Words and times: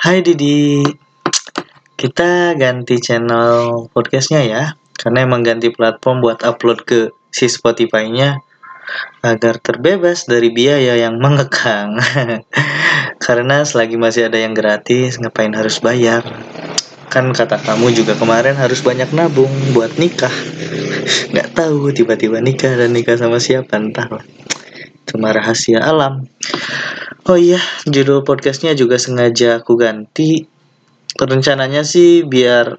Hai 0.00 0.20
Didi, 0.20 0.84
kita 1.96 2.52
ganti 2.52 3.00
channel 3.00 3.88
podcastnya 3.88 4.44
ya, 4.44 4.62
karena 4.92 5.24
emang 5.24 5.40
ganti 5.40 5.72
platform 5.72 6.20
buat 6.20 6.44
upload 6.44 6.84
ke 6.84 7.00
si 7.32 7.48
Spotify-nya 7.48 8.44
agar 9.24 9.56
terbebas 9.56 10.28
dari 10.28 10.52
biaya 10.52 11.00
yang 11.00 11.16
mengekang. 11.16 11.96
karena 13.24 13.64
selagi 13.64 13.96
masih 13.96 14.28
ada 14.28 14.36
yang 14.36 14.52
gratis, 14.52 15.16
ngapain 15.16 15.56
harus 15.56 15.80
bayar? 15.80 16.24
Kan 17.08 17.32
kata 17.32 17.56
kamu 17.56 17.96
juga 17.96 18.20
kemarin 18.20 18.56
harus 18.60 18.84
banyak 18.84 19.16
nabung 19.16 19.52
buat 19.72 19.96
nikah. 19.96 20.32
Nggak 21.32 21.56
tahu 21.56 21.88
tiba-tiba 21.96 22.44
nikah 22.44 22.76
dan 22.76 22.92
nikah 22.92 23.16
sama 23.16 23.40
siapa 23.40 23.80
entahlah. 23.80 24.20
Cuma 25.10 25.34
rahasia 25.34 25.82
alam. 25.82 26.30
Oh 27.26 27.34
iya, 27.34 27.58
judul 27.84 28.22
podcastnya 28.22 28.78
juga 28.78 28.96
sengaja 28.96 29.58
aku 29.58 29.74
ganti. 29.74 30.46
Rencananya 31.18 31.82
sih 31.82 32.22
biar 32.22 32.78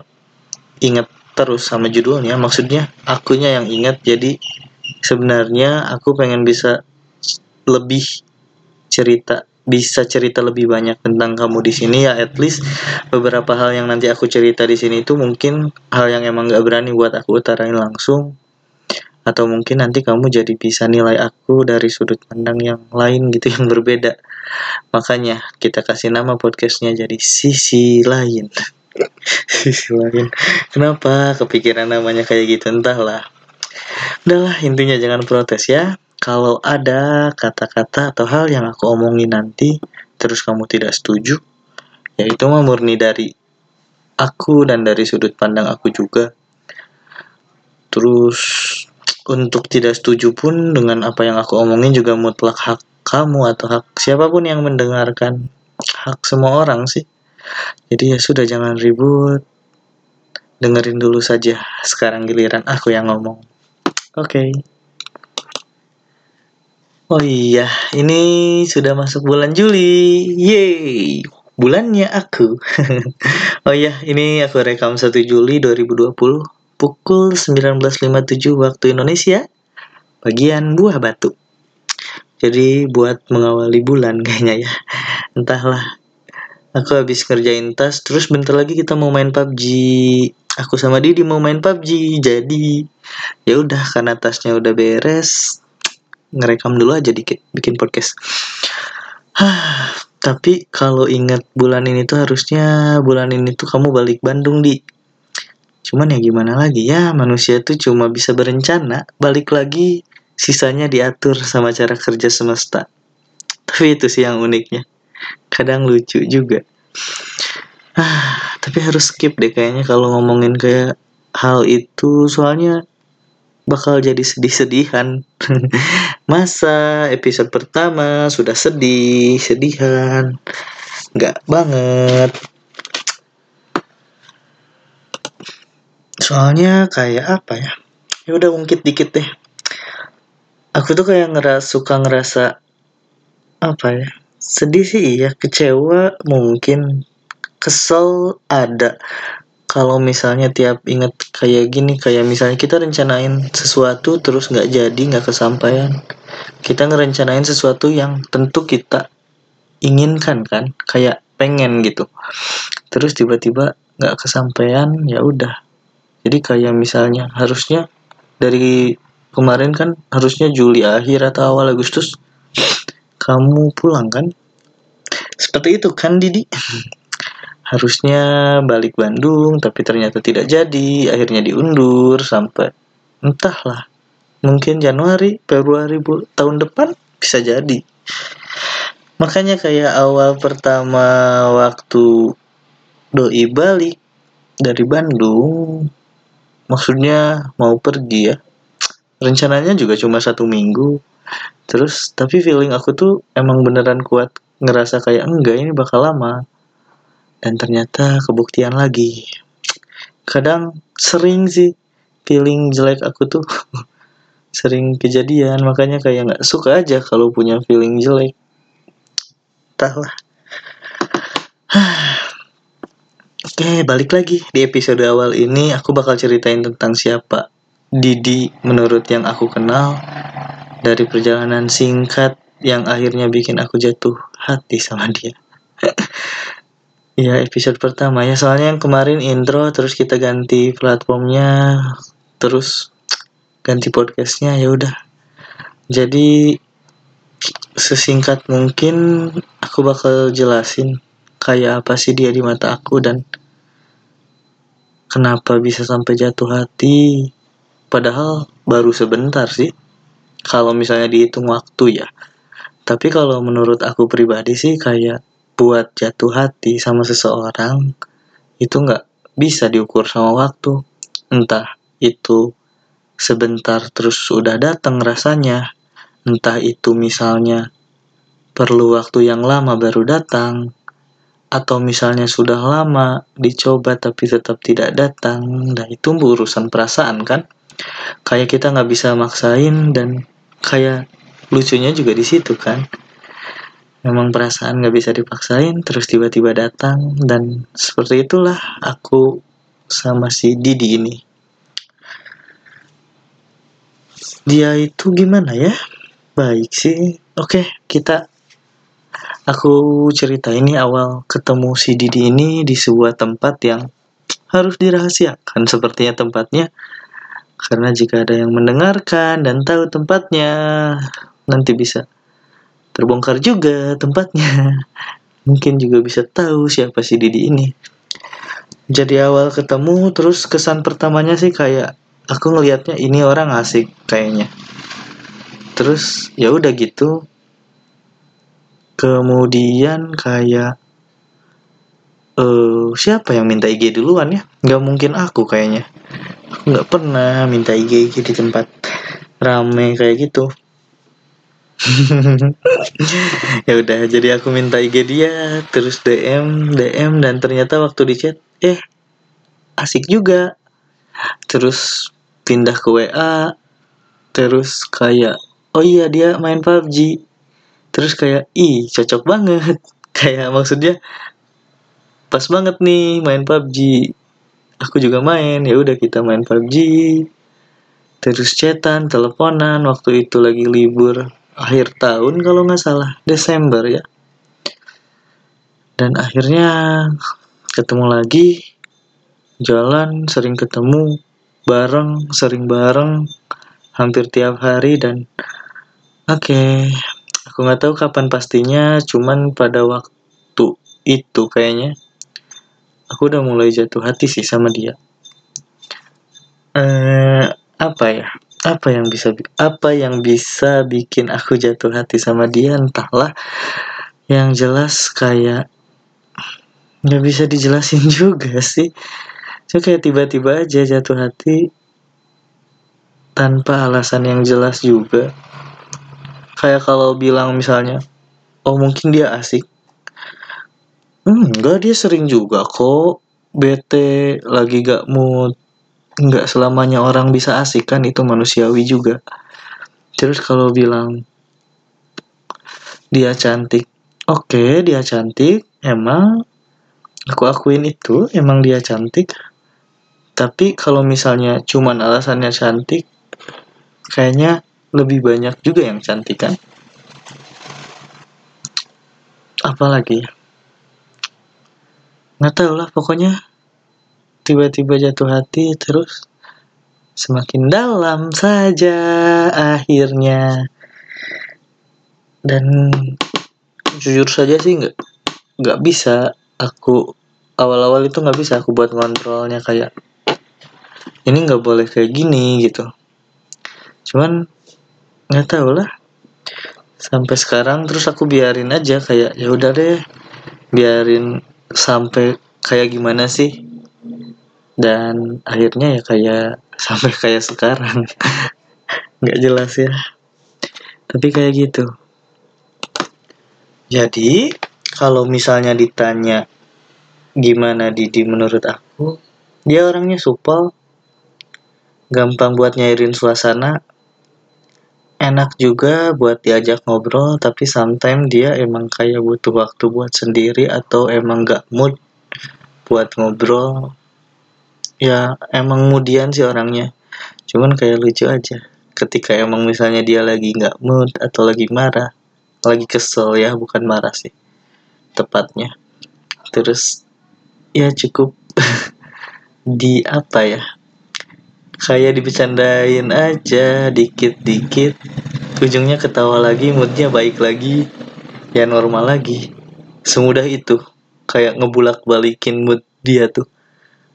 inget 0.80 1.12
terus 1.36 1.68
sama 1.68 1.92
judulnya. 1.92 2.40
Maksudnya 2.40 2.88
akunya 3.04 3.60
yang 3.60 3.68
ingat. 3.68 4.00
Jadi 4.00 4.40
sebenarnya 5.04 5.92
aku 5.92 6.16
pengen 6.16 6.48
bisa 6.48 6.88
lebih 7.68 8.04
cerita 8.88 9.46
bisa 9.62 10.10
cerita 10.10 10.42
lebih 10.42 10.66
banyak 10.66 10.98
tentang 11.06 11.38
kamu 11.38 11.62
di 11.62 11.72
sini 11.72 12.10
ya 12.10 12.18
at 12.18 12.34
least 12.42 12.66
beberapa 13.14 13.54
hal 13.54 13.78
yang 13.78 13.86
nanti 13.86 14.10
aku 14.10 14.26
cerita 14.26 14.66
di 14.66 14.74
sini 14.74 15.06
itu 15.06 15.14
mungkin 15.14 15.70
hal 15.94 16.10
yang 16.10 16.26
emang 16.26 16.50
gak 16.50 16.66
berani 16.66 16.90
buat 16.90 17.14
aku 17.14 17.40
utarain 17.40 17.78
langsung 17.78 18.41
atau 19.22 19.46
mungkin 19.46 19.86
nanti 19.86 20.02
kamu 20.02 20.34
jadi 20.34 20.54
bisa 20.58 20.90
nilai 20.90 21.18
aku 21.18 21.62
dari 21.66 21.90
sudut 21.94 22.18
pandang 22.26 22.58
yang 22.62 22.82
lain 22.90 23.30
gitu 23.30 23.54
yang 23.54 23.70
berbeda. 23.70 24.18
Makanya 24.92 25.42
kita 25.62 25.86
kasih 25.86 26.10
nama 26.10 26.36
podcastnya 26.36 26.92
jadi 26.98 27.18
sisi 27.22 28.02
lain. 28.02 28.50
Sisi 29.48 29.96
lain. 29.96 30.28
Kenapa 30.74 31.32
kepikiran 31.40 31.88
namanya 31.88 32.28
kayak 32.28 32.60
gitu? 32.60 32.76
Entahlah. 32.76 33.24
Udahlah 34.28 34.60
intinya 34.68 35.00
jangan 35.00 35.24
protes 35.24 35.72
ya. 35.72 35.96
Kalau 36.20 36.60
ada 36.60 37.32
kata-kata 37.34 38.12
atau 38.12 38.28
hal 38.28 38.52
yang 38.52 38.68
aku 38.68 38.92
omongin 38.92 39.32
nanti 39.32 39.80
terus 40.20 40.46
kamu 40.46 40.70
tidak 40.70 40.94
setuju 40.94 41.42
ya 42.22 42.30
itu 42.30 42.44
mah 42.46 42.62
murni 42.62 42.94
dari 42.94 43.34
aku 44.22 44.70
dan 44.70 44.86
dari 44.86 45.02
sudut 45.10 45.34
pandang 45.34 45.66
aku 45.66 45.90
juga. 45.90 46.30
Terus 47.90 48.40
untuk 49.30 49.70
tidak 49.70 49.94
setuju 49.94 50.34
pun 50.34 50.74
dengan 50.74 51.06
apa 51.06 51.22
yang 51.22 51.38
aku 51.38 51.60
omongin 51.62 51.94
juga 51.94 52.18
mutlak 52.18 52.58
hak 52.58 52.82
kamu 53.06 53.54
atau 53.54 53.70
hak 53.70 53.86
siapa 53.98 54.30
pun 54.30 54.46
yang 54.46 54.66
mendengarkan. 54.66 55.50
Hak 55.82 56.26
semua 56.26 56.62
orang 56.62 56.86
sih. 56.90 57.06
Jadi 57.90 58.16
ya 58.16 58.18
sudah 58.18 58.46
jangan 58.46 58.78
ribut. 58.78 59.46
Dengerin 60.62 61.02
dulu 61.02 61.22
saja 61.22 61.58
sekarang 61.82 62.30
giliran 62.30 62.66
aku 62.66 62.94
yang 62.94 63.10
ngomong. 63.10 63.42
Oke. 64.18 64.50
Okay. 64.50 64.50
oh 67.12 67.20
iya 67.20 67.68
ini 67.92 68.64
sudah 68.64 68.96
masuk 68.96 69.26
bulan 69.26 69.52
Juli. 69.52 70.32
Yeay 70.38 71.26
bulannya 71.62 72.10
aku. 72.10 72.58
Oh 73.62 73.78
iya 73.78 73.94
ini 74.02 74.42
aku 74.42 74.58
rekam 74.66 74.98
1 74.98 75.14
Juli 75.22 75.62
2020 75.62 76.18
pukul 76.82 77.38
19.57 77.38 78.10
waktu 78.58 78.98
Indonesia 78.98 79.46
bagian 80.26 80.74
buah 80.74 80.98
batu. 80.98 81.38
Jadi 82.42 82.90
buat 82.90 83.22
mengawali 83.30 83.86
bulan 83.86 84.18
kayaknya 84.26 84.66
ya. 84.66 84.72
Entahlah. 85.38 86.02
Aku 86.74 86.98
habis 86.98 87.28
kerjain 87.28 87.76
tas 87.78 88.02
terus 88.02 88.32
bentar 88.32 88.56
lagi 88.56 88.74
kita 88.74 88.96
mau 88.96 89.12
main 89.12 89.30
PUBG 89.30 89.62
aku 90.56 90.80
sama 90.80 91.04
Didi 91.04 91.22
mau 91.22 91.38
main 91.38 91.62
PUBG 91.62 92.18
jadi. 92.24 92.82
Ya 93.46 93.62
udah 93.62 93.84
karena 93.94 94.18
tasnya 94.18 94.58
udah 94.58 94.74
beres 94.74 95.62
ngerekam 96.32 96.80
dulu 96.80 96.96
aja 96.96 97.12
dikit 97.12 97.44
bikin 97.52 97.76
podcast. 97.76 98.16
Tapi 100.22 100.70
kalau 100.70 101.10
ingat 101.10 101.44
bulan 101.58 101.90
ini 101.90 102.06
tuh 102.06 102.24
harusnya 102.24 102.98
bulan 103.02 103.34
ini 103.34 103.58
tuh 103.58 103.68
kamu 103.68 103.90
balik 103.90 104.20
Bandung 104.22 104.62
di 104.62 104.80
Cuman 105.82 106.14
ya 106.14 106.20
gimana 106.22 106.54
lagi 106.56 106.86
ya, 106.86 107.12
manusia 107.12 107.60
tuh 107.66 107.76
cuma 107.78 108.08
bisa 108.08 108.38
berencana, 108.38 109.10
balik 109.18 109.50
lagi 109.52 110.06
sisanya 110.38 110.90
diatur 110.90 111.38
sama 111.38 111.74
cara 111.74 111.98
kerja 111.98 112.30
semesta. 112.30 112.90
Tapi 113.66 113.98
itu 113.98 114.10
sih 114.10 114.26
yang 114.26 114.42
uniknya. 114.42 114.86
Kadang 115.50 115.86
lucu 115.86 116.22
juga. 116.26 116.66
Ah, 117.94 118.58
tapi 118.64 118.80
harus 118.82 119.12
skip 119.12 119.36
deh 119.38 119.52
kayaknya 119.52 119.84
kalau 119.84 120.16
ngomongin 120.18 120.56
kayak 120.56 120.96
hal 121.36 121.68
itu 121.68 122.26
soalnya 122.32 122.88
bakal 123.70 124.02
jadi 124.02 124.20
sedih-sedihan. 124.20 125.24
Masa 126.32 127.08
episode 127.14 127.54
pertama 127.54 128.28
sudah 128.28 128.58
sedih, 128.58 129.38
sedihan. 129.38 130.36
Nggak 131.16 131.44
banget. 131.46 132.51
Soalnya 136.22 136.86
kayak 136.88 137.42
apa 137.42 137.54
ya? 137.58 137.72
Ya 138.30 138.38
udah 138.38 138.54
ungkit 138.54 138.86
dikit 138.86 139.18
deh. 139.18 139.26
Aku 140.72 140.94
tuh 140.94 141.04
kayak 141.04 141.34
ngeras 141.34 141.68
suka 141.68 141.98
ngerasa 142.00 142.62
apa 143.60 143.88
ya? 143.92 144.08
Sedih 144.38 144.86
sih 144.86 145.18
ya 145.20 145.34
kecewa 145.34 146.22
mungkin. 146.30 147.04
Kesel 147.58 148.38
ada. 148.48 149.02
Kalau 149.66 149.98
misalnya 149.98 150.52
tiap 150.54 150.84
inget 150.86 151.14
kayak 151.34 151.72
gini 151.72 151.96
kayak 151.98 152.28
misalnya 152.28 152.58
kita 152.60 152.78
rencanain 152.78 153.50
sesuatu 153.54 154.22
terus 154.22 154.54
nggak 154.54 154.70
jadi 154.70 155.02
nggak 155.02 155.26
kesampaian. 155.28 156.06
Kita 156.62 156.86
ngerencanain 156.88 157.46
sesuatu 157.46 157.90
yang 157.90 158.22
tentu 158.30 158.64
kita 158.70 159.10
inginkan 159.82 160.46
kan 160.46 160.72
kayak 160.86 161.26
pengen 161.36 161.82
gitu. 161.82 162.06
Terus 162.94 163.18
tiba-tiba 163.18 163.74
nggak 163.98 164.16
kesampaian 164.18 164.90
ya 165.10 165.22
udah 165.22 165.71
jadi 166.22 166.38
kayak 166.38 166.74
misalnya 166.78 167.30
harusnya 167.34 167.90
dari 168.38 168.94
kemarin 169.34 169.72
kan 169.74 169.98
harusnya 170.14 170.54
Juli 170.54 170.86
akhir 170.86 171.34
atau 171.34 171.56
awal 171.56 171.74
Agustus 171.74 172.18
kamu 173.22 173.74
pulang 173.78 174.10
kan? 174.10 174.34
Seperti 175.38 175.78
itu 175.78 175.90
kan 175.94 176.18
Didi? 176.18 176.46
Harusnya 177.72 178.60
balik 178.68 179.00
Bandung 179.00 179.62
tapi 179.62 179.86
ternyata 179.86 180.20
tidak 180.20 180.50
jadi. 180.50 181.14
Akhirnya 181.14 181.40
diundur 181.40 182.20
sampai 182.20 182.74
entahlah 183.24 183.88
mungkin 184.42 184.82
Januari 184.82 185.38
Februari 185.46 186.02
tahun 186.36 186.58
depan 186.60 186.98
bisa 187.22 187.40
jadi. 187.40 187.80
Makanya 189.22 189.62
kayak 189.62 189.94
awal 190.02 190.36
pertama 190.42 191.06
waktu 191.54 192.34
doi 193.14 193.46
balik 193.54 194.02
dari 194.58 194.84
Bandung 194.84 195.86
maksudnya 196.72 197.52
mau 197.60 197.76
pergi 197.76 198.32
ya. 198.32 198.40
Rencananya 199.20 199.76
juga 199.76 200.00
cuma 200.00 200.24
satu 200.24 200.48
minggu. 200.48 201.04
Terus 201.68 202.16
tapi 202.16 202.40
feeling 202.40 202.72
aku 202.72 202.96
tuh 202.96 203.14
emang 203.36 203.68
beneran 203.68 204.00
kuat. 204.00 204.32
Ngerasa 204.64 205.04
kayak 205.04 205.28
enggak 205.28 205.60
ini 205.60 205.76
bakal 205.76 206.08
lama. 206.08 206.48
Dan 207.44 207.60
ternyata 207.60 208.24
kebuktian 208.24 208.72
lagi. 208.72 209.28
Kadang 210.24 210.80
sering 210.96 211.52
sih 211.52 211.76
feeling 212.24 212.72
jelek 212.72 213.04
aku 213.04 213.28
tuh. 213.28 213.44
Sering 214.52 215.00
kejadian 215.00 215.64
makanya 215.64 216.04
kayak 216.04 216.28
nggak 216.28 216.44
suka 216.44 216.84
aja 216.84 217.00
kalau 217.00 217.32
punya 217.32 217.64
feeling 217.64 218.04
jelek. 218.04 218.36
Entahlah 219.80 220.21
Oke, 223.62 223.86
balik 223.86 224.10
lagi. 224.18 224.42
Di 224.50 224.66
episode 224.66 225.06
awal 225.06 225.38
ini 225.38 225.70
aku 225.70 225.94
bakal 225.94 226.18
ceritain 226.18 226.66
tentang 226.66 226.98
siapa 226.98 227.54
Didi 227.94 228.50
menurut 228.66 229.06
yang 229.06 229.22
aku 229.22 229.54
kenal 229.54 230.02
dari 230.82 231.06
perjalanan 231.06 231.70
singkat 231.70 232.42
yang 232.66 232.90
akhirnya 232.90 233.30
bikin 233.30 233.62
aku 233.62 233.78
jatuh 233.78 234.18
hati 234.34 234.82
sama 234.82 235.14
dia. 235.14 235.38
ya 237.22 237.38
episode 237.38 237.78
pertama 237.78 238.26
ya. 238.26 238.34
Soalnya 238.34 238.74
yang 238.74 238.82
kemarin 238.82 239.22
intro 239.22 239.70
terus 239.70 239.94
kita 239.94 240.18
ganti 240.18 240.74
platformnya 240.74 241.78
terus 242.42 242.90
ganti 243.62 243.94
podcastnya 243.94 244.58
ya 244.58 244.74
udah. 244.74 245.06
Jadi 245.86 246.58
sesingkat 247.78 248.42
mungkin 248.50 249.30
aku 249.62 249.86
bakal 249.86 250.34
jelasin 250.34 250.98
kayak 251.38 251.86
apa 251.86 251.94
sih 251.94 252.18
dia 252.18 252.34
di 252.34 252.42
mata 252.42 252.74
aku 252.74 252.98
dan 252.98 253.22
kenapa 255.12 255.60
bisa 255.60 255.84
sampai 255.84 256.16
jatuh 256.16 256.64
hati? 256.64 257.28
Padahal 257.92 258.48
baru 258.64 258.96
sebentar 258.96 259.52
sih. 259.52 259.76
Kalau 260.42 260.72
misalnya 260.72 261.12
dihitung 261.12 261.52
waktu 261.52 262.02
ya. 262.02 262.08
Tapi 262.88 263.12
kalau 263.12 263.44
menurut 263.44 263.84
aku 263.84 264.08
pribadi 264.08 264.56
sih 264.56 264.80
kayak 264.80 265.22
buat 265.60 265.94
jatuh 265.94 266.32
hati 266.34 266.82
sama 266.82 267.06
seseorang 267.06 267.94
itu 268.58 268.76
nggak 268.80 269.36
bisa 269.36 269.68
diukur 269.68 270.08
sama 270.08 270.48
waktu. 270.48 270.82
Entah 271.30 271.78
itu 272.02 272.56
sebentar 273.20 273.86
terus 273.94 274.18
sudah 274.18 274.58
datang 274.58 274.98
rasanya 274.98 275.78
entah 276.26 276.58
itu 276.58 276.98
misalnya 276.98 277.70
perlu 278.58 278.98
waktu 278.98 279.30
yang 279.30 279.46
lama 279.46 279.78
baru 279.78 280.02
datang 280.06 280.74
atau 281.52 281.84
misalnya 281.84 282.32
sudah 282.32 282.56
lama 282.56 283.28
dicoba 283.36 284.00
tapi 284.00 284.24
tetap 284.32 284.64
tidak 284.64 284.96
datang. 284.96 285.44
Nah 285.76 285.84
itu 285.92 286.16
urusan 286.16 286.72
perasaan 286.72 287.28
kan? 287.28 287.44
Kayak 288.24 288.56
kita 288.56 288.72
nggak 288.72 288.88
bisa 288.88 289.12
maksain 289.20 289.92
dan 289.92 290.24
kayak 290.64 291.12
lucunya 291.52 291.92
juga 291.92 292.16
di 292.16 292.24
situ 292.24 292.56
kan? 292.56 292.88
Memang 294.08 294.32
perasaan 294.32 294.80
nggak 294.80 294.96
bisa 294.96 295.12
dipaksain 295.12 295.76
terus 295.84 296.08
tiba-tiba 296.08 296.56
datang. 296.56 297.20
Dan 297.20 297.68
seperti 297.76 298.24
itulah 298.24 298.80
aku 298.80 299.44
sama 299.92 300.32
si 300.32 300.56
Didi 300.56 300.88
ini. 300.96 301.16
Dia 304.48 304.80
itu 304.80 305.12
gimana 305.12 305.52
ya? 305.52 305.76
Baik 306.32 306.72
sih. 306.72 307.20
Oke 307.36 307.68
kita 307.92 308.31
aku 309.46 310.08
cerita 310.14 310.54
ini 310.54 310.78
awal 310.78 311.26
ketemu 311.26 311.74
si 311.74 311.98
Didi 311.98 312.30
ini 312.30 312.62
di 312.62 312.76
sebuah 312.78 313.18
tempat 313.18 313.56
yang 313.66 313.82
harus 314.52 314.76
dirahasiakan. 314.78 315.66
Sepertinya 315.66 316.14
tempatnya 316.14 316.70
karena 317.62 317.94
jika 317.94 318.26
ada 318.26 318.36
yang 318.36 318.52
mendengarkan 318.52 319.46
dan 319.46 319.62
tahu 319.62 319.88
tempatnya 319.88 320.50
nanti 321.46 321.72
bisa 321.78 322.10
terbongkar 322.92 323.40
juga 323.40 323.96
tempatnya. 323.96 324.82
Mungkin 325.48 325.82
juga 325.82 326.06
bisa 326.06 326.22
tahu 326.22 326.70
siapa 326.70 327.02
si 327.02 327.18
Didi 327.18 327.50
ini. 327.50 327.68
Jadi 328.92 329.16
awal 329.24 329.50
ketemu 329.50 330.12
terus 330.12 330.46
kesan 330.46 330.84
pertamanya 330.84 331.40
sih 331.40 331.50
kayak 331.50 331.96
aku 332.28 332.54
ngelihatnya 332.54 333.00
ini 333.00 333.24
orang 333.26 333.50
asik 333.56 333.90
kayaknya. 334.06 334.52
Terus 335.74 336.30
ya 336.38 336.52
udah 336.54 336.70
gitu 336.76 337.26
kemudian 339.02 340.14
kayak 340.14 340.78
uh, 342.38 342.94
siapa 342.94 343.34
yang 343.34 343.50
minta 343.50 343.66
IG 343.66 343.98
duluan 343.98 344.30
ya? 344.30 344.46
Nggak 344.62 344.82
mungkin 344.86 345.12
aku 345.18 345.50
kayaknya. 345.50 345.90
Aku 346.54 346.70
nggak 346.70 346.86
pernah 346.86 347.50
minta 347.50 347.74
IG 347.74 348.14
di 348.14 348.34
tempat 348.38 348.70
rame 349.42 349.98
kayak 349.98 350.30
gitu. 350.30 350.54
Ya 353.66 353.74
udah 353.74 354.06
jadi 354.06 354.38
aku 354.38 354.54
minta 354.54 354.78
IG 354.78 355.02
dia 355.10 355.66
terus 355.74 355.98
DM 356.06 356.78
DM 356.78 357.26
dan 357.26 357.42
ternyata 357.42 357.82
waktu 357.82 358.06
di 358.06 358.16
chat 358.22 358.38
eh 358.62 358.78
asik 359.82 360.06
juga. 360.06 360.54
Terus 361.50 362.10
pindah 362.46 362.78
ke 362.78 362.90
WA 362.94 363.58
terus 364.32 364.86
kayak 364.86 365.42
oh 365.74 365.84
iya 365.84 366.08
dia 366.08 366.38
main 366.38 366.62
PUBG 366.62 367.31
terus 367.92 368.16
kayak 368.18 368.48
ih 368.56 368.88
cocok 368.88 369.22
banget. 369.24 369.78
Kayak 370.12 370.52
maksudnya 370.52 371.00
pas 372.28 372.44
banget 372.52 372.84
nih 372.84 373.24
main 373.24 373.48
PUBG 373.48 374.12
aku 374.84 375.00
juga 375.00 375.24
main. 375.24 375.64
Ya 375.64 375.76
udah 375.80 375.96
kita 375.96 376.20
main 376.20 376.44
PUBG 376.44 376.76
terus 378.22 378.54
chatan 378.54 379.08
teleponan 379.08 379.82
waktu 379.88 380.28
itu 380.28 380.38
lagi 380.44 380.68
libur 380.68 381.32
akhir 381.58 381.98
tahun 381.98 382.44
kalau 382.44 382.68
nggak 382.68 382.82
salah 382.82 383.18
Desember 383.24 383.88
ya. 383.88 384.04
Dan 385.96 386.20
akhirnya 386.20 386.68
ketemu 387.72 388.06
lagi 388.20 388.48
jalan 389.64 390.28
sering 390.28 390.60
ketemu 390.60 391.22
bareng 391.64 392.34
sering 392.34 392.66
bareng 392.66 393.30
hampir 393.94 394.26
tiap 394.34 394.58
hari 394.58 394.98
dan 394.98 395.30
oke 396.26 396.42
okay, 396.42 396.90
aku 397.50 397.66
nggak 397.66 397.82
tahu 397.82 397.94
kapan 397.98 398.30
pastinya 398.30 399.02
cuman 399.02 399.58
pada 399.58 399.82
waktu 399.82 400.78
itu 401.06 401.42
kayaknya 401.50 401.98
aku 403.12 403.28
udah 403.28 403.42
mulai 403.44 403.74
jatuh 403.74 404.00
hati 404.00 404.32
sih 404.32 404.46
sama 404.46 404.72
dia. 404.72 404.96
Eh 406.72 407.46
apa 407.82 408.06
ya? 408.14 408.32
Apa 408.62 408.94
yang 408.94 409.10
bisa 409.10 409.34
apa 409.58 409.92
yang 409.92 410.22
bisa 410.22 410.86
bikin 410.86 411.28
aku 411.28 411.58
jatuh 411.58 411.92
hati 411.92 412.22
sama 412.22 412.48
dia? 412.48 412.80
Entahlah. 412.80 413.36
Yang 414.32 414.50
jelas 414.64 414.96
kayak 415.12 415.68
nggak 417.04 417.24
bisa 417.26 417.44
dijelasin 417.50 418.08
juga 418.24 418.64
sih. 418.64 418.94
So 419.68 419.84
kayak 419.84 420.08
tiba-tiba 420.08 420.64
aja 420.64 420.88
jatuh 420.88 421.18
hati 421.20 421.74
tanpa 423.36 423.88
alasan 423.88 424.28
yang 424.28 424.44
jelas 424.44 424.84
juga 424.84 425.32
kayak 426.62 426.86
kalau 426.86 427.18
bilang 427.18 427.58
misalnya 427.58 427.98
oh 428.62 428.78
mungkin 428.78 429.10
dia 429.10 429.34
asik. 429.34 429.66
Hmm, 431.26 431.50
enggak 431.50 431.82
dia 431.82 431.96
sering 431.98 432.30
juga 432.30 432.62
kok. 432.62 433.26
Bete 433.52 434.40
lagi 434.48 434.80
gak 434.80 435.12
mood 435.12 435.60
nggak 436.22 436.46
selamanya 436.46 437.02
orang 437.02 437.32
bisa 437.32 437.64
asik 437.64 437.90
kan 437.90 438.06
itu 438.06 438.22
manusiawi 438.22 438.86
juga. 438.86 439.24
Terus 440.14 440.44
kalau 440.44 440.70
bilang 440.70 441.24
dia 443.10 443.34
cantik. 443.34 443.90
Oke 444.30 444.86
dia 444.86 445.02
cantik 445.02 445.66
emang 445.82 446.46
aku 447.26 447.44
akuin 447.50 447.88
itu 447.90 448.30
emang 448.38 448.62
dia 448.62 448.78
cantik. 448.84 449.34
Tapi 450.38 450.78
kalau 450.78 451.02
misalnya 451.02 451.64
cuman 451.64 452.04
alasannya 452.06 452.52
cantik 452.54 453.08
kayaknya 454.12 454.62
lebih 454.92 455.24
banyak 455.24 455.56
juga 455.64 455.88
yang 455.88 456.04
cantik 456.04 456.44
kan 456.44 456.54
apalagi 459.64 460.24
nggak 462.42 462.56
tahu 462.58 462.74
lah 462.74 462.90
pokoknya 462.90 463.52
tiba-tiba 464.42 464.98
jatuh 464.98 465.30
hati 465.30 465.78
terus 465.78 466.32
semakin 467.22 467.70
dalam 467.70 468.34
saja 468.34 468.98
akhirnya. 469.78 470.66
Dan 472.42 472.90
jujur 474.02 474.26
saja 474.26 474.58
sih 474.58 474.82
nggak 474.82 474.96
nggak 475.62 475.80
bisa 475.86 476.34
aku 476.58 477.14
awal-awal 477.54 478.02
itu 478.02 478.18
nggak 478.18 478.40
bisa 478.40 478.58
aku 478.58 478.74
buat 478.74 478.90
ngontrolnya 478.90 479.62
kayak 479.62 479.94
ini 481.30 481.46
nggak 481.46 481.62
boleh 481.62 481.86
kayak 481.86 482.10
gini 482.10 482.66
gitu. 482.66 482.90
Cuman 484.10 484.50
nggak 485.32 485.48
tahu 485.48 485.80
lah. 485.80 485.88
Sampai 487.00 487.40
sekarang 487.40 487.88
terus 487.88 488.12
aku 488.12 488.28
biarin 488.28 488.68
aja 488.76 489.00
kayak 489.00 489.40
ya 489.40 489.48
udah 489.48 489.72
deh 489.72 490.04
biarin 490.76 491.40
sampai 491.72 492.36
kayak 492.60 492.92
gimana 492.92 493.32
sih? 493.32 493.64
Dan 494.76 495.40
akhirnya 495.48 495.96
ya 495.96 496.02
kayak 496.04 496.60
sampai 496.86 497.12
kayak 497.16 497.44
sekarang. 497.48 498.04
Nggak 499.24 499.40
jelas 499.40 499.72
ya. 499.80 499.92
Tapi 501.08 501.28
kayak 501.32 501.54
gitu. 501.56 501.88
Jadi 503.88 504.52
kalau 504.92 505.24
misalnya 505.24 505.72
ditanya 505.72 506.44
gimana 507.32 507.96
Didi 507.96 508.28
menurut 508.28 508.64
aku 508.68 509.16
dia 509.64 509.88
orangnya 509.88 510.20
supel. 510.20 510.76
Gampang 512.12 512.60
buat 512.60 512.76
nyairin 512.76 513.16
suasana 513.16 513.80
enak 515.32 515.56
juga 515.56 516.12
buat 516.12 516.44
diajak 516.44 516.84
ngobrol 516.84 517.40
tapi 517.40 517.64
sometimes 517.64 518.28
dia 518.28 518.52
emang 518.60 518.92
kayak 518.92 519.24
butuh 519.24 519.56
waktu 519.56 519.88
buat 519.88 520.12
sendiri 520.12 520.68
atau 520.68 521.08
emang 521.08 521.48
gak 521.48 521.64
mood 521.72 521.96
buat 522.92 523.08
ngobrol. 523.16 523.96
Ya 525.00 525.40
emang 525.56 525.88
kemudian 525.88 526.36
sih 526.36 526.44
orangnya. 526.44 526.92
Cuman 527.48 527.80
kayak 527.80 528.04
lucu 528.04 528.28
aja. 528.28 528.68
Ketika 528.92 529.34
emang 529.34 529.64
misalnya 529.64 530.04
dia 530.04 530.22
lagi 530.22 530.52
nggak 530.52 530.84
mood 530.84 531.16
atau 531.18 531.48
lagi 531.48 531.66
marah 531.72 532.14
lagi 532.62 532.86
kesel 532.86 533.34
ya 533.40 533.58
bukan 533.58 533.82
marah 533.88 534.14
sih. 534.14 534.30
Tepatnya. 535.18 535.74
Terus 536.54 537.02
ya 537.74 537.90
cukup 537.90 538.36
di 539.82 540.04
apa 540.06 540.46
ya 540.46 540.62
kayak 541.82 542.22
dibecandain 542.22 543.10
aja 543.10 543.90
dikit-dikit. 543.90 544.94
Ujungnya 545.58 545.98
ketawa 545.98 546.38
lagi 546.38 546.70
moodnya 546.70 547.10
baik 547.10 547.42
lagi. 547.42 547.90
Ya 548.54 548.70
normal 548.70 549.10
lagi. 549.10 549.50
Semudah 550.06 550.46
itu. 550.46 550.78
Kayak 551.26 551.58
ngebulak 551.58 552.06
balikin 552.06 552.62
mood 552.62 552.86
dia 553.02 553.26
tuh. 553.34 553.50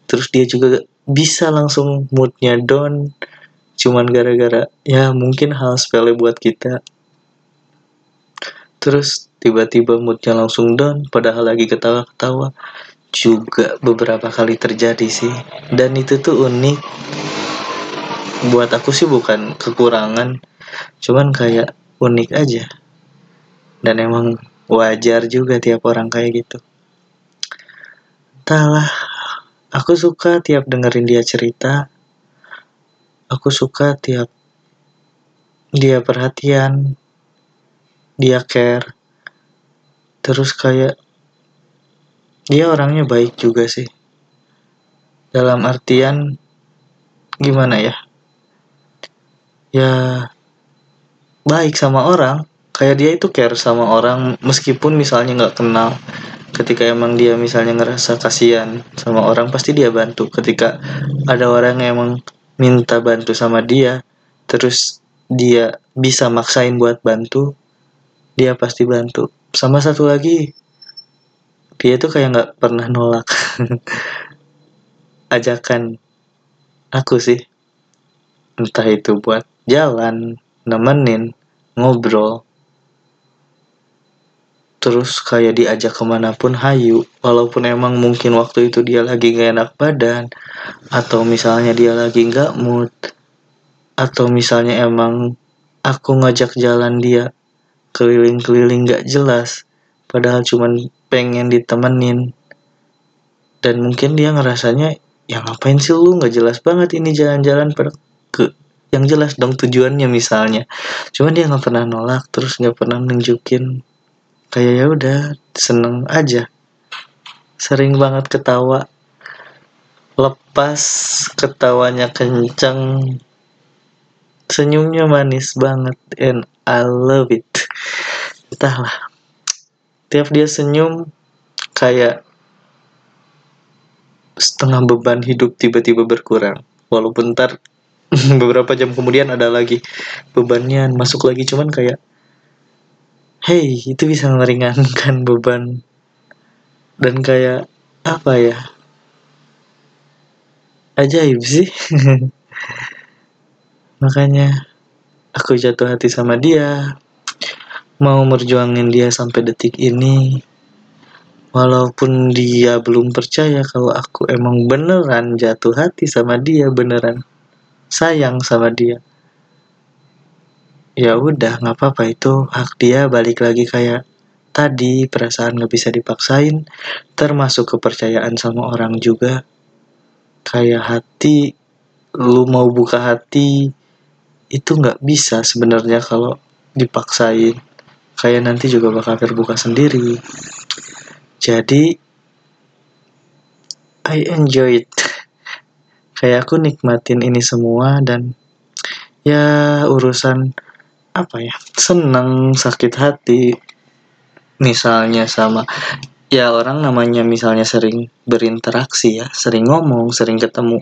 Terus 0.06 0.30
dia 0.30 0.46
juga 0.46 0.86
bisa 1.06 1.50
langsung 1.50 2.06
moodnya 2.14 2.54
down. 2.62 3.10
Cuman 3.74 4.06
gara-gara 4.14 4.70
ya 4.86 5.10
mungkin 5.10 5.50
hal 5.50 5.74
sepele 5.74 6.14
buat 6.14 6.38
kita. 6.38 6.86
Terus 8.78 9.26
tiba-tiba 9.42 9.98
moodnya 9.98 10.38
langsung 10.38 10.78
down 10.78 11.10
padahal 11.10 11.50
lagi 11.50 11.66
ketawa-ketawa. 11.66 12.54
Juga 13.10 13.74
beberapa 13.82 14.30
kali 14.30 14.54
terjadi 14.54 15.08
sih. 15.10 15.34
Dan 15.74 15.98
itu 15.98 16.20
tuh 16.22 16.46
unik 16.46 16.78
buat 18.44 18.68
aku 18.68 18.92
sih 18.92 19.08
bukan 19.08 19.56
kekurangan 19.56 20.44
cuman 21.00 21.32
kayak 21.32 21.72
unik 21.96 22.30
aja. 22.36 22.64
Dan 23.80 23.96
emang 24.02 24.36
wajar 24.68 25.24
juga 25.30 25.56
tiap 25.56 25.88
orang 25.88 26.12
kayak 26.12 26.44
gitu. 26.44 26.58
Entahlah 28.36 28.88
aku 29.72 29.96
suka 29.96 30.44
tiap 30.44 30.68
dengerin 30.68 31.08
dia 31.08 31.22
cerita. 31.24 31.88
Aku 33.26 33.48
suka 33.48 33.96
tiap 33.96 34.28
dia 35.72 36.04
perhatian 36.04 36.94
dia 38.20 38.44
care. 38.44 38.92
Terus 40.20 40.52
kayak 40.52 41.00
dia 42.46 42.68
orangnya 42.68 43.08
baik 43.08 43.34
juga 43.40 43.64
sih. 43.64 43.88
Dalam 45.32 45.64
artian 45.66 46.38
gimana 47.36 47.76
ya 47.76 48.05
ya 49.76 49.92
baik 51.44 51.76
sama 51.76 52.08
orang. 52.08 52.48
Kayak 52.76 52.96
dia 53.00 53.10
itu 53.16 53.32
care 53.32 53.56
sama 53.56 53.88
orang 53.88 54.36
meskipun 54.40 54.96
misalnya 54.96 55.32
nggak 55.36 55.56
kenal. 55.60 55.96
Ketika 56.52 56.88
emang 56.88 57.16
dia 57.20 57.36
misalnya 57.36 57.76
ngerasa 57.76 58.16
kasihan 58.16 58.80
sama 58.96 59.24
orang 59.24 59.52
pasti 59.52 59.76
dia 59.76 59.92
bantu. 59.92 60.28
Ketika 60.32 60.80
ada 61.28 61.48
orang 61.48 61.80
yang 61.80 61.96
emang 61.96 62.10
minta 62.56 63.00
bantu 63.04 63.36
sama 63.36 63.60
dia 63.60 64.00
terus 64.48 65.04
dia 65.28 65.76
bisa 65.92 66.32
maksain 66.32 66.76
buat 66.80 67.00
bantu 67.04 67.52
dia 68.36 68.52
pasti 68.56 68.84
bantu. 68.84 69.32
Sama 69.52 69.80
satu 69.80 70.08
lagi 70.08 70.52
dia 71.76 71.96
tuh 72.00 72.12
kayak 72.12 72.28
nggak 72.32 72.50
pernah 72.60 72.88
nolak. 72.88 73.28
Ajakan 75.36 75.96
aku 76.92 77.16
sih 77.20 77.40
entah 78.56 78.86
itu 78.88 79.20
buat 79.20 79.44
jalan 79.68 80.40
nemenin 80.64 81.36
ngobrol. 81.76 82.42
Terus 84.80 85.18
kayak 85.18 85.58
diajak 85.58 85.92
ke 85.92 86.04
mana 86.06 86.30
pun 86.32 86.54
hayu 86.54 87.02
walaupun 87.20 87.66
emang 87.66 87.98
mungkin 87.98 88.38
waktu 88.38 88.70
itu 88.70 88.86
dia 88.86 89.02
lagi 89.02 89.34
gak 89.34 89.50
enak 89.56 89.70
badan 89.74 90.30
atau 90.94 91.26
misalnya 91.26 91.74
dia 91.74 91.90
lagi 91.90 92.22
nggak 92.22 92.54
mood 92.54 92.94
atau 93.98 94.30
misalnya 94.30 94.86
emang 94.86 95.34
aku 95.82 96.10
ngajak 96.22 96.54
jalan 96.54 97.02
dia 97.02 97.34
keliling-keliling 97.90 98.86
gak 98.86 99.08
jelas 99.10 99.66
padahal 100.06 100.46
cuman 100.46 100.86
pengen 101.10 101.50
ditemenin. 101.50 102.30
Dan 103.58 103.82
mungkin 103.82 104.14
dia 104.14 104.30
ngerasanya 104.30 104.94
ya 105.26 105.42
ngapain 105.42 105.82
sih 105.82 105.96
lu? 105.96 106.14
Nggak 106.22 106.32
jelas 106.32 106.58
banget 106.62 106.94
ini 106.94 107.10
jalan-jalan 107.10 107.74
pada 107.74 107.90
yang 108.94 109.04
jelas 109.06 109.34
dong 109.34 109.58
tujuannya 109.58 110.06
misalnya. 110.06 110.64
Cuman 111.10 111.34
dia 111.34 111.50
nggak 111.50 111.64
pernah 111.64 111.84
nolak 111.84 112.30
terus 112.30 112.58
nggak 112.62 112.76
pernah 112.78 113.02
nunjukin. 113.02 113.82
Kayak 114.50 114.72
ya 114.72 114.86
udah 114.86 115.18
seneng 115.52 116.06
aja. 116.06 116.46
Sering 117.58 117.98
banget 117.98 118.30
ketawa. 118.30 118.86
Lepas 120.16 120.82
ketawanya 121.34 122.08
kenceng. 122.14 123.16
Senyumnya 124.46 125.10
manis 125.10 125.58
banget 125.58 125.98
and 126.16 126.46
I 126.62 126.86
love 126.86 127.34
it. 127.34 127.46
Entahlah. 128.54 129.10
Tiap 130.06 130.30
dia 130.30 130.46
senyum 130.46 131.10
kayak 131.74 132.22
setengah 134.36 134.84
beban 134.86 135.24
hidup 135.24 135.58
tiba-tiba 135.58 136.06
berkurang. 136.06 136.62
Walaupun 136.92 137.34
ntar 137.34 137.58
beberapa 138.40 138.78
jam 138.78 138.94
kemudian 138.94 139.34
ada 139.34 139.50
lagi 139.50 139.82
bebannya 140.30 140.94
masuk 140.94 141.26
lagi 141.26 141.42
cuman 141.42 141.68
kayak 141.68 141.98
hey 143.46 143.78
itu 143.78 144.10
bisa 144.10 144.26
meringankan 144.34 145.22
beban. 145.22 145.78
Dan 146.98 147.22
kayak 147.22 147.70
apa 148.02 148.32
ya? 148.42 148.58
Ajaib 150.98 151.38
sih. 151.46 151.70
Makanya 154.02 154.66
aku 155.30 155.54
jatuh 155.54 155.94
hati 155.94 156.10
sama 156.10 156.34
dia. 156.34 156.98
Mau 158.02 158.26
merjuangin 158.26 158.90
dia 158.90 159.14
sampai 159.14 159.46
detik 159.46 159.78
ini. 159.78 160.42
Walaupun 161.54 162.34
dia 162.34 162.82
belum 162.82 163.14
percaya 163.14 163.62
kalau 163.62 163.94
aku 163.94 164.26
emang 164.26 164.66
beneran 164.66 165.38
jatuh 165.38 165.72
hati 165.72 166.10
sama 166.10 166.36
dia 166.42 166.68
beneran 166.68 167.22
sayang 167.86 168.42
sama 168.42 168.72
dia 168.72 168.98
ya 170.96 171.14
udah 171.20 171.60
nggak 171.60 171.76
apa-apa 171.76 172.08
itu 172.08 172.48
hak 172.48 172.80
dia 172.80 173.06
balik 173.06 173.44
lagi 173.44 173.68
kayak 173.68 174.08
tadi 174.56 175.04
perasaan 175.04 175.60
nggak 175.60 175.72
bisa 175.72 175.88
dipaksain 175.92 176.64
termasuk 177.12 177.76
kepercayaan 177.76 178.40
sama 178.40 178.72
orang 178.72 178.96
juga 178.96 179.44
kayak 180.48 180.82
hati 180.82 181.52
lu 182.16 182.48
mau 182.48 182.64
buka 182.72 183.12
hati 183.12 183.68
itu 184.48 184.70
nggak 184.72 185.04
bisa 185.04 185.44
sebenarnya 185.44 186.00
kalau 186.00 186.40
dipaksain 186.72 187.60
kayak 188.16 188.42
nanti 188.48 188.72
juga 188.72 188.88
bakal 188.88 189.20
terbuka 189.20 189.54
sendiri. 189.54 190.16
Jadi 191.36 191.84
I 194.06 194.18
enjoy 194.32 194.80
it. 194.82 194.88
Kayak 196.16 196.48
aku 196.48 196.56
nikmatin 196.56 197.20
ini 197.20 197.44
semua 197.44 198.00
dan 198.00 198.32
ya 199.20 199.84
urusan 199.84 200.56
apa 201.12 201.36
ya 201.40 201.54
senang 201.76 202.52
sakit 202.52 202.92
hati 202.96 203.56
misalnya 204.60 205.24
sama 205.28 205.64
ya 206.28 206.52
orang 206.52 206.84
namanya 206.84 207.24
misalnya 207.24 207.64
sering 207.64 208.08
berinteraksi 208.28 209.20
ya 209.20 209.26
sering 209.32 209.68
ngomong 209.68 210.10
sering 210.10 210.40
ketemu. 210.40 210.80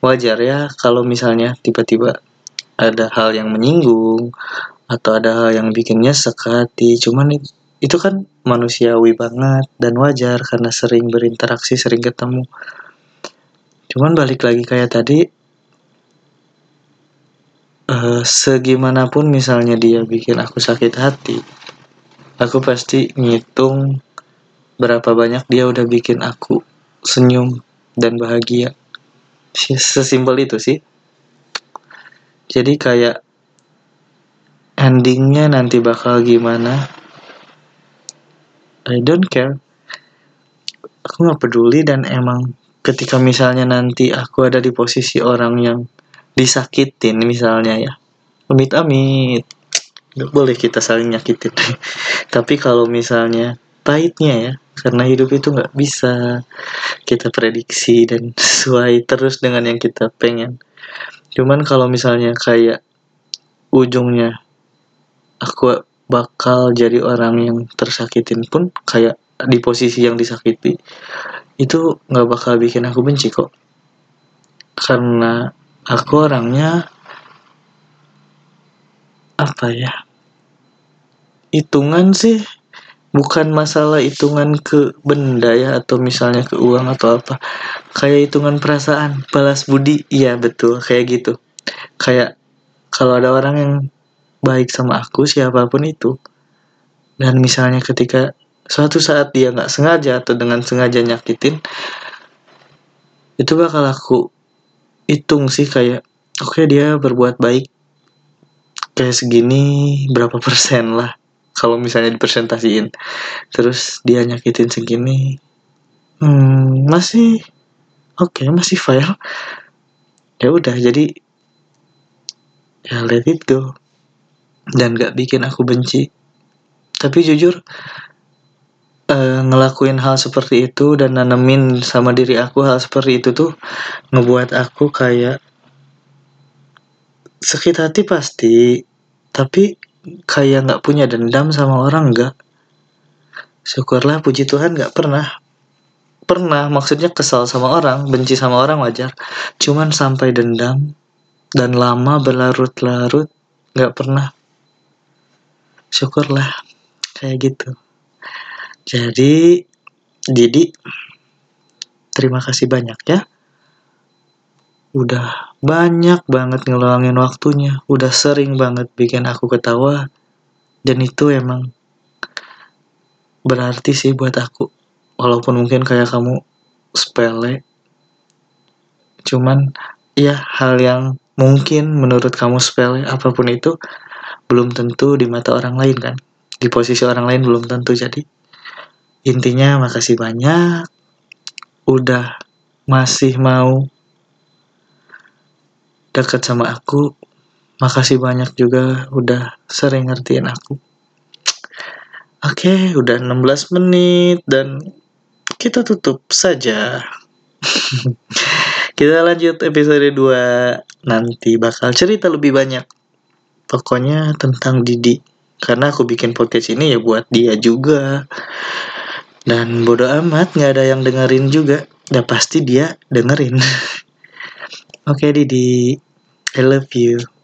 Wajar 0.00 0.40
ya 0.40 0.68
kalau 0.80 1.04
misalnya 1.04 1.52
tiba-tiba 1.60 2.24
ada 2.80 3.12
hal 3.12 3.36
yang 3.36 3.52
menyinggung 3.52 4.32
atau 4.88 5.10
ada 5.20 5.36
hal 5.36 5.48
yang 5.52 5.68
bikin 5.76 6.00
nyesek 6.00 6.40
hati 6.48 6.96
cuman 6.96 7.36
itu 7.80 7.96
kan 8.00 8.24
manusiawi 8.48 9.12
banget 9.12 9.68
dan 9.76 9.94
wajar 10.00 10.40
karena 10.40 10.72
sering 10.72 11.12
berinteraksi 11.12 11.76
sering 11.76 12.00
ketemu 12.00 12.48
cuman 13.90 14.14
balik 14.14 14.46
lagi 14.46 14.62
kayak 14.62 14.90
tadi 14.94 15.26
uh, 17.90 18.22
segimanapun 18.22 19.28
misalnya 19.28 19.74
dia 19.74 20.06
bikin 20.06 20.38
aku 20.38 20.62
sakit 20.62 20.94
hati 20.94 21.42
aku 22.40 22.62
pasti 22.64 23.12
ngitung 23.18 24.00
berapa 24.80 25.12
banyak 25.12 25.44
dia 25.52 25.68
udah 25.68 25.84
bikin 25.84 26.24
aku 26.24 26.64
senyum 27.04 27.60
dan 28.00 28.16
bahagia. 28.16 28.72
Sesimpel 29.52 30.48
itu 30.48 30.56
sih. 30.56 30.78
Jadi 32.50 32.80
kayak 32.80 33.22
endingnya 34.74 35.52
nanti 35.52 35.78
bakal 35.78 36.24
gimana 36.24 36.88
I 38.88 39.04
don't 39.04 39.28
care. 39.28 39.60
Aku 41.04 41.28
nggak 41.28 41.40
peduli 41.44 41.84
dan 41.84 42.08
emang 42.08 42.56
ketika 42.80 43.20
misalnya 43.20 43.68
nanti 43.68 44.12
aku 44.12 44.48
ada 44.48 44.58
di 44.58 44.72
posisi 44.72 45.20
orang 45.20 45.54
yang 45.60 45.78
disakitin 46.34 47.20
misalnya 47.20 47.76
ya. 47.76 47.92
Amit 48.50 48.72
amit. 48.72 49.44
Nggak 50.16 50.30
boleh 50.34 50.56
kita 50.56 50.82
saling 50.82 51.12
nyakitin. 51.12 51.54
Tapi 52.34 52.54
kalau 52.58 52.88
misalnya 52.88 53.60
pahitnya 53.80 54.34
ya 54.36 54.52
karena 54.76 55.04
hidup 55.04 55.28
itu 55.32 55.52
nggak 55.52 55.72
bisa 55.76 56.44
kita 57.04 57.28
prediksi 57.28 58.08
dan 58.08 58.32
sesuai 58.36 59.04
terus 59.04 59.38
dengan 59.44 59.68
yang 59.68 59.78
kita 59.78 60.08
pengen. 60.10 60.58
Cuman 61.30 61.62
kalau 61.62 61.86
misalnya 61.86 62.34
kayak 62.34 62.82
ujungnya 63.70 64.42
aku 65.38 65.86
bakal 66.10 66.74
jadi 66.74 66.98
orang 67.06 67.38
yang 67.38 67.58
tersakitin 67.78 68.42
pun 68.50 68.74
kayak 68.82 69.14
di 69.46 69.62
posisi 69.62 70.04
yang 70.04 70.18
disakiti 70.18 70.74
itu 71.60 72.00
nggak 72.08 72.26
bakal 72.26 72.56
bikin 72.56 72.88
aku 72.88 73.04
benci 73.04 73.28
kok. 73.28 73.52
Karena 74.72 75.44
aku 75.84 76.12
orangnya 76.24 76.88
apa 79.36 79.66
ya 79.68 79.92
hitungan 81.52 82.16
sih. 82.16 82.40
Bukan 83.10 83.50
masalah 83.50 83.98
hitungan 83.98 84.54
ke 84.62 84.94
benda 85.02 85.50
ya 85.50 85.82
atau 85.82 85.98
misalnya 85.98 86.46
ke 86.46 86.54
uang 86.54 86.86
atau 86.94 87.18
apa. 87.18 87.42
Kayak 87.90 88.30
hitungan 88.30 88.62
perasaan 88.62 89.26
balas 89.34 89.66
budi. 89.66 90.06
Iya 90.08 90.38
betul 90.38 90.78
kayak 90.78 91.04
gitu. 91.10 91.32
Kayak 91.98 92.38
kalau 92.94 93.18
ada 93.18 93.34
orang 93.34 93.54
yang 93.58 93.72
baik 94.46 94.70
sama 94.70 95.02
aku 95.02 95.26
siapa 95.26 95.66
pun 95.66 95.84
itu. 95.84 96.16
Dan 97.18 97.42
misalnya 97.42 97.82
ketika 97.82 98.32
suatu 98.70 99.02
saat 99.02 99.34
dia 99.34 99.50
nggak 99.50 99.66
sengaja 99.66 100.22
atau 100.22 100.38
dengan 100.38 100.62
sengaja 100.62 101.02
nyakitin 101.02 101.58
itu 103.34 103.52
bakal 103.58 103.82
aku 103.82 104.30
hitung 105.10 105.50
sih 105.50 105.66
kayak 105.66 106.06
oke 106.38 106.54
okay, 106.54 106.70
dia 106.70 106.94
berbuat 106.94 107.42
baik 107.42 107.66
kayak 108.94 109.16
segini 109.16 110.06
berapa 110.14 110.38
persen 110.38 110.94
lah 110.94 111.18
kalau 111.60 111.76
misalnya 111.76 112.16
dipresentasiin. 112.16 112.88
Terus 113.52 114.00
dia 114.00 114.24
nyakitin 114.24 114.72
segini 114.72 115.36
hmm, 116.24 116.88
masih 116.88 117.44
oke 118.16 118.32
okay, 118.40 118.48
masih 118.48 118.80
file 118.80 119.16
ya 120.40 120.48
udah 120.48 120.72
jadi 120.72 121.12
ya 122.88 123.04
let 123.04 123.28
it 123.28 123.44
go. 123.44 123.76
Dan 124.70 124.94
gak 124.94 125.18
bikin 125.18 125.42
aku 125.42 125.66
benci. 125.66 126.08
Tapi 126.94 127.18
jujur 127.26 127.58
uh, 129.10 129.40
ngelakuin 129.42 129.98
hal 129.98 130.14
seperti 130.14 130.70
itu 130.70 130.94
dan 130.94 131.18
nanemin 131.18 131.82
sama 131.82 132.14
diri 132.14 132.38
aku 132.38 132.62
hal 132.62 132.78
seperti 132.78 133.18
itu 133.18 133.34
tuh 133.34 133.50
ngebuat 134.14 134.54
aku 134.54 134.94
kayak 134.94 135.42
sakit 137.42 137.76
hati 137.82 138.02
pasti. 138.06 138.80
Tapi 139.30 139.74
kayak 140.26 140.66
nggak 140.66 140.82
punya 140.82 141.10
dendam 141.10 141.50
sama 141.50 141.82
orang 141.86 142.14
nggak. 142.14 142.34
Syukurlah 143.66 144.22
puji 144.22 144.46
Tuhan 144.46 144.78
nggak 144.78 144.94
pernah. 144.94 145.26
Pernah 146.24 146.70
maksudnya 146.70 147.10
kesal 147.10 147.50
sama 147.50 147.74
orang 147.74 148.06
benci 148.06 148.38
sama 148.38 148.62
orang 148.62 148.78
wajar. 148.78 149.10
Cuman 149.58 149.90
sampai 149.90 150.30
dendam 150.30 150.94
dan 151.50 151.74
lama 151.74 152.22
berlarut-larut 152.22 153.26
nggak 153.74 153.92
pernah. 153.94 154.30
Syukurlah 155.90 156.62
kayak 157.18 157.50
gitu 157.50 157.89
jadi 158.90 159.62
jadi 160.26 160.62
terima 162.10 162.42
kasih 162.42 162.66
banyak 162.66 162.98
ya. 163.06 163.22
Udah 164.90 165.54
banyak 165.62 166.26
banget 166.26 166.66
ngeluangin 166.66 167.14
waktunya. 167.14 167.78
Udah 167.86 168.10
sering 168.10 168.58
banget 168.58 168.90
bikin 168.98 169.30
aku 169.30 169.46
ketawa. 169.46 170.10
Dan 170.82 171.06
itu 171.06 171.30
emang 171.30 171.70
berarti 173.46 173.94
sih 173.94 174.10
buat 174.10 174.34
aku. 174.34 174.66
Walaupun 175.22 175.62
mungkin 175.62 175.86
kayak 175.86 176.10
kamu 176.10 176.42
sepele. 176.90 177.62
Cuman 179.22 179.70
ya 180.18 180.34
hal 180.34 180.82
yang 180.82 181.14
mungkin 181.38 181.94
menurut 181.94 182.34
kamu 182.34 182.58
sepele 182.58 183.06
apa 183.06 183.30
pun 183.30 183.46
itu 183.46 183.78
belum 184.50 184.74
tentu 184.74 185.14
di 185.14 185.30
mata 185.30 185.54
orang 185.54 185.78
lain 185.78 185.94
kan. 185.94 186.16
Di 186.58 186.66
posisi 186.66 187.06
orang 187.06 187.30
lain 187.30 187.46
belum 187.46 187.70
tentu 187.70 187.94
jadi 187.94 188.39
intinya 189.26 189.80
makasih 189.82 190.16
banyak. 190.16 190.86
Udah 191.88 192.38
masih 192.86 193.38
mau 193.38 193.86
dekat 196.10 196.42
sama 196.42 196.74
aku 196.74 197.14
makasih 197.80 198.20
banyak 198.20 198.52
juga 198.54 199.08
udah 199.08 199.56
sering 199.64 200.10
ngertiin 200.10 200.46
aku. 200.46 200.76
Oke 202.40 202.68
okay, 202.68 202.80
udah 202.96 203.20
16 203.20 203.76
menit 203.76 204.40
dan 204.48 204.80
kita 205.60 205.84
tutup 205.84 206.24
saja. 206.32 207.04
Kita 209.00 209.24
lanjut 209.24 209.60
episode 209.64 210.12
2 210.12 211.08
nanti 211.08 211.56
bakal 211.56 211.92
cerita 211.96 212.28
lebih 212.28 212.52
banyak 212.52 212.84
pokoknya 213.64 214.36
tentang 214.36 214.84
Didi. 214.84 215.20
Karena 215.60 215.92
aku 215.92 216.04
bikin 216.08 216.32
podcast 216.36 216.72
ini 216.72 216.92
ya 216.92 216.98
buat 217.00 217.28
dia 217.28 217.56
juga 217.56 218.28
dan 219.46 219.84
bodo 219.84 220.06
amat 220.08 220.56
nggak 220.56 220.70
ada 220.76 220.84
yang 220.84 221.00
dengerin 221.04 221.48
juga. 221.48 221.88
Ya 222.10 222.26
pasti 222.26 222.60
dia 222.64 222.98
dengerin. 223.08 223.56
Oke 225.10 225.28
okay, 225.28 225.30
Didi. 225.32 225.96
I 226.58 226.62
love 226.66 226.90
you 226.98 227.39